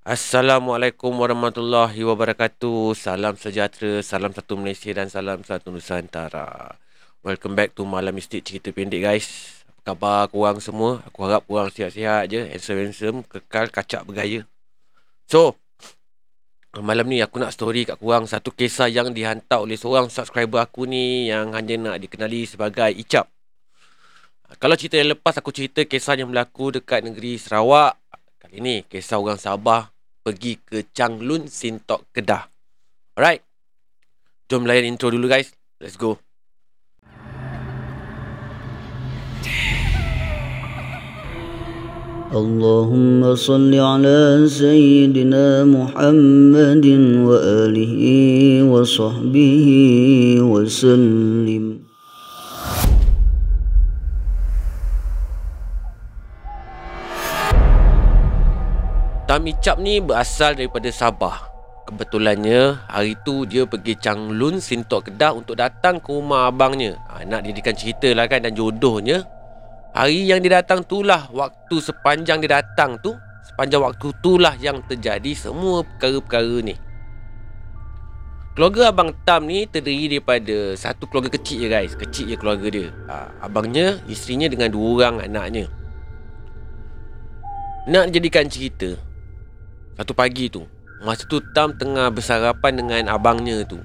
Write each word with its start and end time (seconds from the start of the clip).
Assalamualaikum 0.00 1.12
warahmatullahi 1.12 2.08
wabarakatuh. 2.08 2.96
Salam 2.96 3.36
sejahtera, 3.36 4.00
salam 4.00 4.32
satu 4.32 4.56
Malaysia 4.56 4.88
dan 4.96 5.12
salam 5.12 5.44
satu 5.44 5.68
Nusantara. 5.68 6.80
Welcome 7.20 7.52
back 7.52 7.76
to 7.76 7.84
Malam 7.84 8.16
Mistik 8.16 8.48
Cerita 8.48 8.72
Pendek 8.72 9.04
guys. 9.04 9.60
Apa 9.84 9.92
khabar 9.92 10.32
korang 10.32 10.56
semua? 10.56 11.04
Aku 11.04 11.28
harap 11.28 11.44
korang 11.44 11.68
sihat-sihat 11.68 12.32
je. 12.32 12.48
Handsome-handsome, 12.48 13.28
kekal 13.28 13.68
kacak 13.68 14.08
bergaya. 14.08 14.48
So, 15.28 15.60
malam 16.80 17.04
ni 17.04 17.20
aku 17.20 17.36
nak 17.36 17.52
story 17.52 17.84
kat 17.84 18.00
korang 18.00 18.24
satu 18.24 18.56
kisah 18.56 18.88
yang 18.88 19.12
dihantar 19.12 19.60
oleh 19.60 19.76
seorang 19.76 20.08
subscriber 20.08 20.64
aku 20.64 20.88
ni 20.88 21.28
yang 21.28 21.52
hanya 21.52 21.76
nak 21.76 22.00
dikenali 22.00 22.48
sebagai 22.48 22.88
Icap. 22.88 23.28
Kalau 24.56 24.80
cerita 24.80 24.96
yang 24.96 25.12
lepas 25.12 25.36
aku 25.36 25.52
cerita 25.52 25.84
kisah 25.84 26.16
yang 26.16 26.32
berlaku 26.32 26.72
dekat 26.80 27.04
negeri 27.04 27.36
Sarawak 27.36 28.00
Kali 28.49 28.57
ni 28.61 28.75
kisah 28.85 29.17
orang 29.17 29.41
Sabah 29.41 29.89
pergi 30.25 30.57
ke 30.61 30.85
Changlun 30.93 31.49
Sintok 31.49 32.09
Kedah. 32.13 32.49
Alright. 33.17 33.45
Jom 34.45 34.65
layan 34.69 34.93
intro 34.93 35.09
dulu 35.09 35.25
guys. 35.29 35.53
Let's 35.81 35.97
go. 35.97 36.17
اللهم 42.35 43.35
صل 43.35 43.71
على 43.75 44.43
سيدنا 44.49 45.63
محمد 45.63 46.85
وآله 47.29 47.95
وصحبه 48.63 49.67
وسلم 50.41 51.68
Tami 59.30 59.54
Cap 59.62 59.78
ni 59.78 60.02
berasal 60.02 60.58
daripada 60.58 60.90
Sabah. 60.90 61.38
Kebetulannya 61.86 62.82
hari 62.90 63.14
tu 63.22 63.46
dia 63.46 63.62
pergi 63.62 63.94
Changlun 63.94 64.58
Sintok 64.58 65.06
Kedah 65.06 65.38
untuk 65.38 65.54
datang 65.54 66.02
ke 66.02 66.10
rumah 66.10 66.50
abangnya. 66.50 66.98
Ha, 67.06 67.22
nak 67.22 67.46
didikan 67.46 67.70
cerita 67.78 68.10
lah 68.10 68.26
kan 68.26 68.42
dan 68.42 68.58
jodohnya. 68.58 69.22
Hari 69.94 70.26
yang 70.26 70.42
dia 70.42 70.58
datang 70.58 70.82
tu 70.82 71.06
lah 71.06 71.30
waktu 71.30 71.78
sepanjang 71.78 72.42
dia 72.42 72.58
datang 72.58 72.98
tu. 72.98 73.14
Sepanjang 73.46 73.86
waktu 73.86 74.10
tu 74.18 74.34
lah 74.34 74.58
yang 74.58 74.82
terjadi 74.82 75.30
semua 75.38 75.86
perkara-perkara 75.86 76.66
ni. 76.66 76.74
Keluarga 78.58 78.90
Abang 78.90 79.14
Tam 79.22 79.46
ni 79.46 79.62
terdiri 79.62 80.18
daripada 80.18 80.74
satu 80.74 81.06
keluarga 81.06 81.38
kecil 81.38 81.62
je 81.62 81.68
guys. 81.70 81.94
Kecil 81.94 82.34
je 82.34 82.34
keluarga 82.34 82.66
dia. 82.66 82.90
Ha, 83.06 83.46
abangnya, 83.46 84.02
isterinya 84.10 84.50
dengan 84.50 84.74
dua 84.74 84.86
orang 84.98 85.22
anaknya. 85.22 85.70
Nak 87.86 88.10
jadikan 88.10 88.50
cerita, 88.50 88.98
satu 90.00 90.16
pagi 90.16 90.48
tu 90.48 90.64
Masa 91.00 91.24
tu 91.24 91.40
Tam 91.56 91.72
tengah 91.72 92.12
bersarapan 92.12 92.76
dengan 92.76 93.16
abangnya 93.16 93.64
tu. 93.64 93.80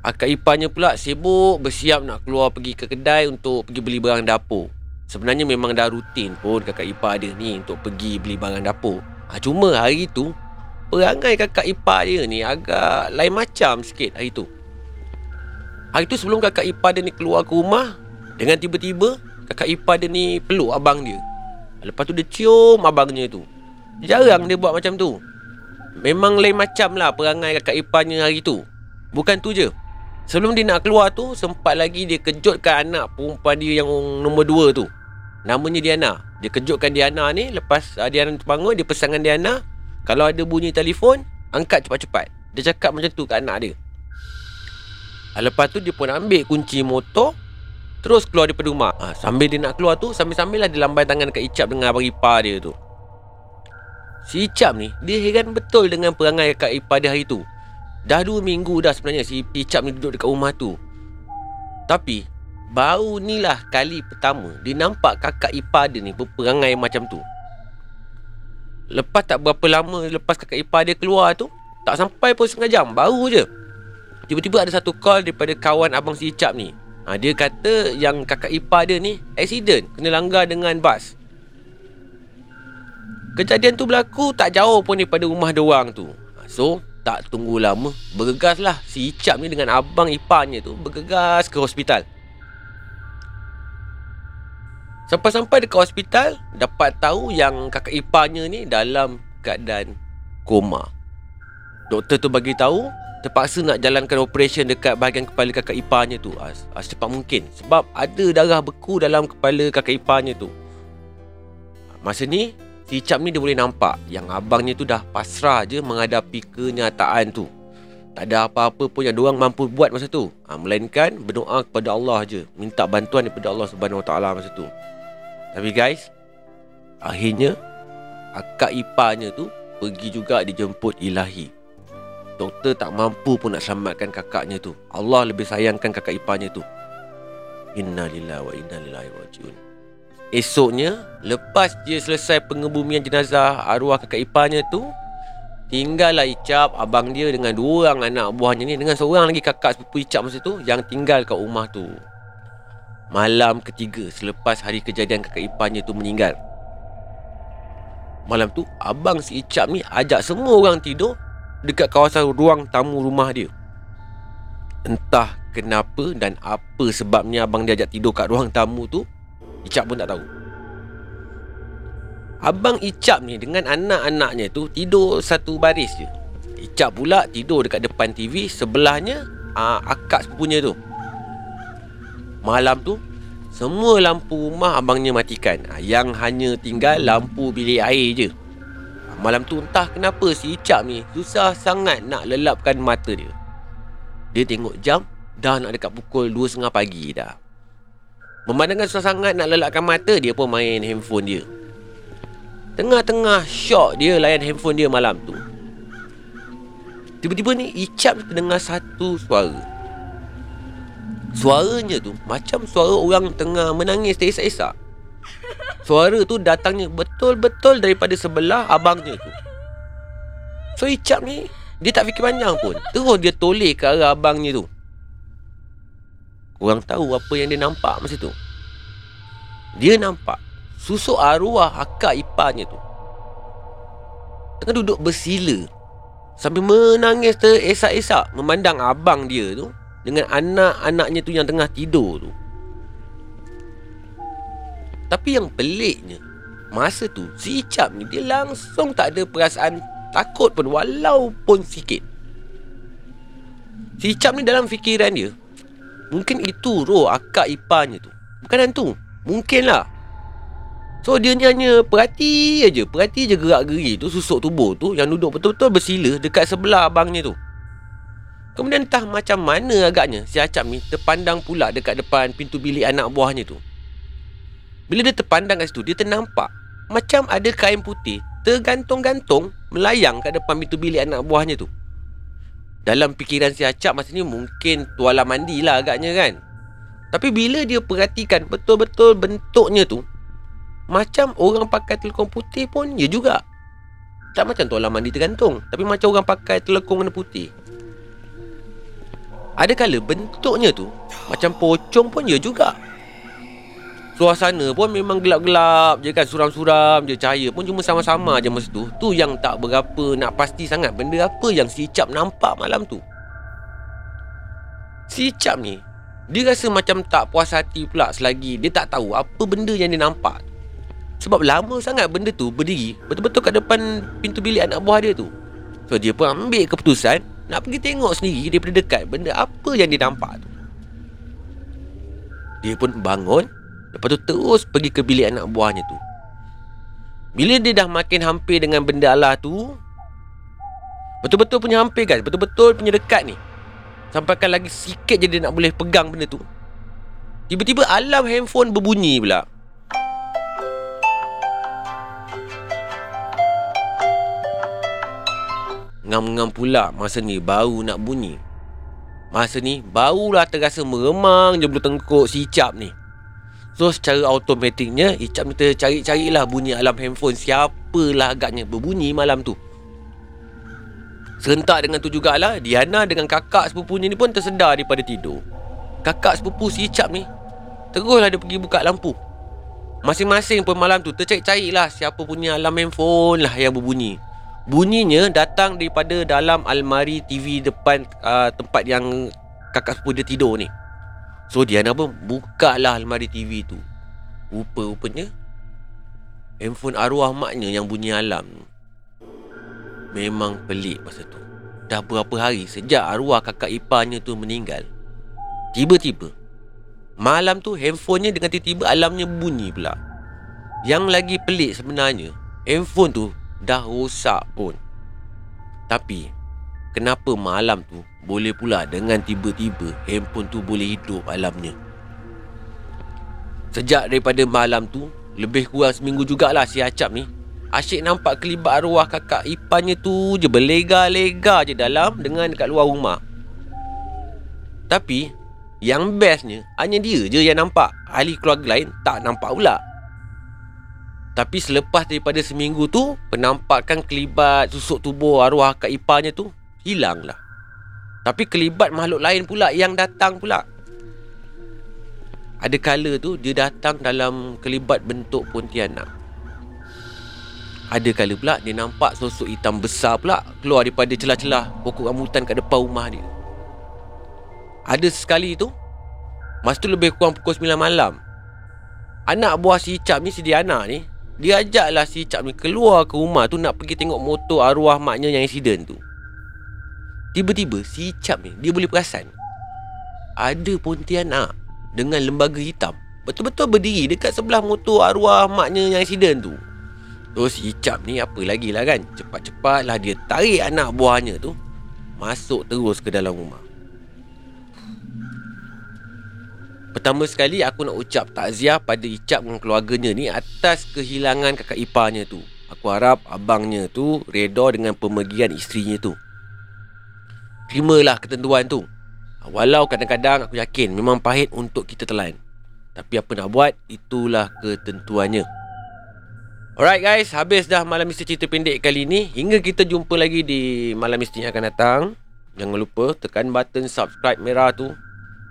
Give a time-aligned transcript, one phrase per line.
[0.00, 4.72] Akak iparnya pula sibuk bersiap nak keluar pergi ke kedai untuk pergi beli barang dapur.
[5.04, 9.04] Sebenarnya memang dah rutin pun kakak ipar dia ni untuk pergi beli barang dapur.
[9.28, 10.32] Ha, Cuma hari tu
[10.88, 14.48] Perangai kakak ipar dia ni agak lain macam sikit hari tu.
[15.92, 17.96] Hari tu sebelum kakak ipar dia ni keluar ke rumah
[18.36, 19.20] Dengan tiba-tiba
[19.52, 21.20] kakak ipar dia ni peluk abang dia.
[21.84, 23.44] Lepas tu dia cium abangnya tu
[24.02, 25.22] Jarang dia buat macam tu.
[25.94, 28.66] Memang lain macam lah perangai kakak iparnya hari tu.
[29.14, 29.70] Bukan tu je.
[30.24, 33.88] Sebelum dia nak keluar tu Sempat lagi dia kejutkan anak perempuan dia yang
[34.24, 34.88] nombor dua tu.
[35.44, 36.12] Namanya Diana.
[36.40, 39.60] Dia kejutkan Diana ni Lepas uh, Diana terbangun Dia pesankan Diana
[40.08, 42.32] Kalau ada bunyi telefon Angkat cepat-cepat.
[42.56, 43.72] Dia cakap macam tu kat anak dia.
[45.36, 47.36] Uh, Lepas tu dia pun ambil kunci motor
[48.00, 48.92] Terus keluar daripada rumah.
[48.96, 52.04] Uh, Sambil dia nak keluar tu Sambil-sambil lah dia lambai tangan dekat Icap dengan abang
[52.04, 52.72] ipar dia tu
[54.24, 57.44] Si Icap ni Dia heran betul dengan perangai kakak ipar dia hari tu.
[58.04, 60.76] Dah dua minggu dah sebenarnya si Icap ni duduk dekat rumah tu.
[61.84, 62.24] Tapi
[62.74, 67.20] Baru ni lah kali pertama Dia nampak kakak ipar dia ni berperangai macam tu.
[68.88, 71.48] Lepas tak berapa lama lepas kakak ipar dia keluar tu
[71.84, 73.44] Tak sampai pun setengah jam Baru je.
[74.24, 76.72] Tiba-tiba ada satu call daripada kawan abang si Icap ni.
[77.04, 81.20] Ha, Dia kata yang kakak ipar dia ni Accident Kena langgar dengan bas
[83.34, 86.06] Kejadian tu berlaku tak jauh pun daripada rumah dia orang tu.
[86.46, 92.06] So, tak tunggu lama, bergegaslah si Icap ni dengan abang iparnya tu bergegas ke hospital.
[95.10, 99.98] Sampai-sampai dekat hospital, dapat tahu yang kakak iparnya ni dalam keadaan
[100.48, 100.88] koma.
[101.92, 102.88] Doktor tu bagi tahu
[103.20, 107.84] terpaksa nak jalankan operation dekat bahagian kepala kakak iparnya tu as, as cepat mungkin sebab
[107.92, 110.48] ada darah beku dalam kepala kakak iparnya tu.
[112.00, 113.96] Masa ni Si Icap ni dia boleh nampak.
[114.12, 117.48] Yang abangnya tu dah pasrah je Menghadapi kenyataan tu.
[118.14, 120.30] Tak ada apa-apa pun yang diorang mampu buat masa tu.
[120.46, 122.46] Ha, Melainkan berdoa kepada Allah je.
[122.54, 123.66] Minta bantuan daripada Allah
[124.04, 124.68] Taala masa tu.
[125.56, 126.12] Tapi guys
[127.00, 127.56] Akhirnya
[128.36, 129.48] Akak iparnya tu
[129.80, 131.50] Pergi juga dijemput ilahi.
[132.34, 134.74] Doktor tak mampu pun nak selamatkan kakaknya tu.
[134.90, 136.62] Allah lebih sayangkan kakak iparnya tu.
[137.74, 139.63] Inna lillahi wa inna lillahi rajiun
[140.34, 144.82] Esoknya, lepas dia selesai pengebumian jenazah arwah kakak iparnya tu,
[145.70, 150.02] tinggallah Icap, abang dia dengan dua orang anak buahnya ni dengan seorang lagi kakak sepupu
[150.02, 151.86] Icap masa tu yang tinggal kat rumah tu.
[153.14, 156.34] Malam ketiga selepas hari kejadian kakak iparnya tu meninggal.
[158.26, 161.14] Malam tu, abang si Icap ni ajak semua orang tidur
[161.62, 163.46] dekat kawasan ruang tamu rumah dia.
[164.82, 169.06] Entah kenapa dan apa sebabnya abang dia ajak tidur kat ruang tamu tu,
[169.64, 170.22] Icap pun tak tahu.
[172.44, 176.08] Abang Icap ni dengan anak-anaknya tu tidur satu baris je.
[176.60, 179.24] Icap pula tidur dekat depan TV Sebelahnya
[179.56, 180.76] aa, akak sepupunya tu.
[182.44, 183.00] Malam tu
[183.48, 185.64] Semua lampu rumah abangnya matikan.
[185.80, 188.28] Yang hanya tinggal lampu bilik air je.
[189.24, 193.32] Malam tu entah kenapa si Icap ni Susah sangat nak lelapkan mata dia.
[194.36, 195.06] Dia tengok jam
[195.40, 197.43] Dah nak dekat pukul 2.30 pagi dah
[198.44, 201.42] Memandangkan susah sangat nak lelakkan mata Dia pun main handphone dia.
[202.76, 205.32] Tengah-tengah syok dia layan handphone dia malam tu.
[207.24, 209.56] Tiba-tiba ni Icap terdengar satu suara.
[211.34, 214.76] Suaranya tu Macam suara orang tengah menangis teresak-esak
[215.82, 219.30] Suara tu datangnya betul-betul daripada sebelah abangnya tu.
[220.76, 221.48] So Icap ni
[221.80, 222.76] Dia tak fikir panjang pun.
[222.92, 224.73] Terus dia toleh ke arah abangnya tu
[226.64, 228.32] Korang tahu apa yang dia nampak masa tu.
[229.76, 230.40] Dia nampak
[230.80, 232.80] Susuk arwah akak iparnya tu.
[234.64, 235.68] Tengah duduk bersila.
[236.40, 239.70] Sambil menangis teresak-esak Memandang abang dia tu
[240.08, 242.32] Dengan anak-anaknya tu yang tengah tidur tu.
[245.12, 246.16] Tapi yang peliknya
[246.72, 249.84] Masa tu si Icap ni Dia langsung tak ada perasaan
[250.16, 252.00] takut pun Walaupun sikit.
[254.00, 255.43] Si Icap ni dalam fikiran dia
[256.14, 258.14] Mungkin itu roh akak iparnya tu
[258.46, 258.94] Bukan hantu
[259.26, 259.90] Mungkinlah
[261.04, 265.36] So dia ni hanya perhati aja, perhati je gerak-geri tu susuk tubuh tu yang duduk
[265.36, 267.36] betul-betul bersila dekat sebelah abangnya tu.
[268.56, 273.12] Kemudian entah macam mana agaknya si Acap ni terpandang pula dekat depan pintu bilik anak
[273.12, 273.60] buahnya tu.
[274.88, 276.48] Bila dia terpandang kat situ, dia ternampak
[276.88, 281.68] macam ada kain putih tergantung-gantung melayang kat depan pintu bilik anak buahnya tu.
[282.84, 286.32] Dalam fikiran si Acap masa ni mungkin tuala mandi lah agaknya kan.
[287.08, 290.04] Tapi bila dia perhatikan betul-betul bentuknya tu,
[290.84, 293.40] macam orang pakai telekong putih pun ya juga.
[294.36, 295.64] Tak macam tuala mandi tergantung.
[295.72, 297.48] Tapi macam orang pakai telekong warna putih.
[299.54, 300.90] Ada kala bentuknya tu
[301.30, 302.76] macam pocong pun ya juga.
[304.14, 306.22] Suasana pun memang gelap-gelap je kan.
[306.22, 307.18] Suram-suram je.
[307.18, 308.86] Cahaya pun cuma sama-sama je masa tu.
[309.02, 313.02] Tu yang tak berapa nak pasti sangat benda apa yang si Icap nampak malam tu.
[315.10, 315.82] Si Icap ni,
[316.30, 319.98] dia rasa macam tak puas hati pula selagi dia tak tahu apa benda yang dia
[319.98, 320.46] nampak.
[321.24, 325.32] Sebab lama sangat benda tu berdiri Betul-betul kat depan pintu bilik anak buah dia tu
[325.88, 330.04] So dia pun ambil keputusan Nak pergi tengok sendiri daripada dekat Benda apa yang dia
[330.04, 330.48] nampak tu
[332.60, 333.48] Dia pun bangun
[333.94, 335.94] Lepas tu terus pergi ke bilik anak buahnya tu.
[337.38, 339.74] Bila dia dah makin hampir dengan benda Allah tu
[341.24, 342.20] Betul-betul punya hampir guys.
[342.20, 343.32] Betul-betul punya dekat ni.
[344.12, 346.36] Sampaikan lagi sikit je dia nak boleh pegang benda tu.
[347.48, 349.48] Tiba-tiba alarm handphone berbunyi pula.
[356.04, 358.36] Ngam-ngam pula masa ni baru nak bunyi.
[359.32, 362.92] Masa ni barulah terasa meremang je bulu tengkuk si Icap ni
[363.74, 369.58] So secara automatiknya Icap ni tercari-carilah bunyi alam handphone Siapalah agaknya berbunyi malam tu.
[371.42, 375.42] Serentak dengan tu jugalah Diana dengan kakak sepupunya ni pun tersedar daripada tidur.
[376.06, 377.26] Kakak sepupu si Icap ni
[377.90, 379.14] Teruslah dia pergi buka lampu.
[380.06, 384.22] Masing-masing pun malam tu tercari-carilah Siapa punya alam handphone lah yang berbunyi.
[384.64, 389.28] Bunyinya datang daripada dalam almari TV depan uh, tempat yang
[389.76, 390.70] kakak sepupu dia tidur ni.
[391.54, 393.78] So Diana pun buka lah almari TV tu.
[394.50, 395.30] Rupa-rupanya
[396.58, 398.66] handphone arwah maknya yang bunyi alam.
[400.10, 401.38] Memang pelik masa tu.
[401.86, 404.82] Dah berapa hari sejak arwah kakak iparnya tu meninggal.
[405.78, 406.34] Tiba-tiba
[407.14, 409.94] malam tu handphonenya dengan tiba-tiba alamnya bunyi pula.
[410.82, 412.34] Yang lagi pelik sebenarnya,
[412.66, 413.24] handphone tu
[413.62, 414.74] dah rosak pun.
[415.86, 416.33] Tapi,
[416.94, 421.74] kenapa malam tu boleh pula dengan tiba-tiba handphone tu boleh hidup alamnya?
[423.74, 427.26] Sejak daripada malam tu, lebih kurang seminggu jugalah si Acap ni
[427.74, 433.18] Asyik nampak kelibat arwah kakak iparnya tu je berlega-lega je dalam dengan dekat luar rumah.
[434.86, 435.34] Tapi,
[435.82, 437.90] yang bestnya hanya dia je yang nampak.
[438.06, 439.82] Ahli keluarga lain tak nampak pula.
[441.34, 447.36] Tapi selepas daripada seminggu tu Penampakan kelibat susuk tubuh arwah kak iparnya tu Hilanglah.
[448.24, 450.64] Tapi kelibat makhluk lain pula yang datang pula.
[452.60, 456.08] Ada kala tu dia datang dalam kelibat bentuk pontianak.
[457.92, 462.56] Ada kala pula dia nampak sosok hitam besar pula Keluar daripada celah-celah pokok rambutan kat
[462.56, 463.20] depan rumah dia.
[464.88, 465.68] Ada sekali tu
[466.64, 468.16] Masa tu lebih kurang pukul 9 malam
[469.28, 473.18] Anak buah si Icap ni si Diana ni dia ajaklah si Cap ni keluar ke
[473.18, 475.98] rumah tu nak pergi tengok motor arwah maknya yang insiden tu.
[477.34, 479.26] Tiba-tiba si Cap ni dia boleh perasan.
[480.38, 481.50] Ada pontianak
[481.98, 482.94] dengan lembaga hitam.
[483.26, 486.54] Betul-betul berdiri dekat sebelah motor arwah maknya yang insiden tu.
[487.34, 489.02] Terus si Cap ni apa lagi lah kan?
[489.18, 491.58] Cepat-cepatlah dia tarik anak buahnya tu
[492.22, 493.58] Masuk terus ke dalam rumah.
[496.94, 502.22] Pertama sekali aku nak ucap takziah pada Icap dengan keluarganya ni atas kehilangan kakak iparnya
[502.22, 502.38] tu.
[502.70, 506.14] Aku harap abangnya tu Reda dengan pemergian isterinya tu
[507.74, 508.86] Terimalah ketentuan tu.
[509.50, 512.32] Walau kadang-kadang aku yakin Memang pahit untuk kita telan
[512.94, 515.42] Tapi apa nak buat Itulah ketentuannya.
[516.78, 517.34] Alright guys.
[517.34, 519.26] Habis dah Malam Misteri Cerita Pendek kali ni.
[519.26, 522.00] Hingga kita jumpa lagi di Malam Misteri yang akan datang.
[522.54, 524.94] Jangan lupa tekan button subscribe merah tu.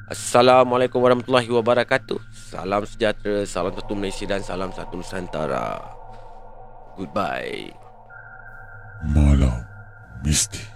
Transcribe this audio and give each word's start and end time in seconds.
Assalamualaikum 0.08 1.03
warahmatullahi 1.03 1.51
wabarakatuh. 1.51 2.24
Salam 2.32 2.88
sejahtera 2.88 3.44
Salam 3.44 3.75
satu 3.75 4.00
Malaysia 4.00 4.24
Dan 4.24 4.48
salam 4.48 4.72
satu 4.72 4.96
Nusantara. 4.96 5.84
Goodbye. 6.96 7.75
Malam 9.12 9.68
Mistik 10.24 10.73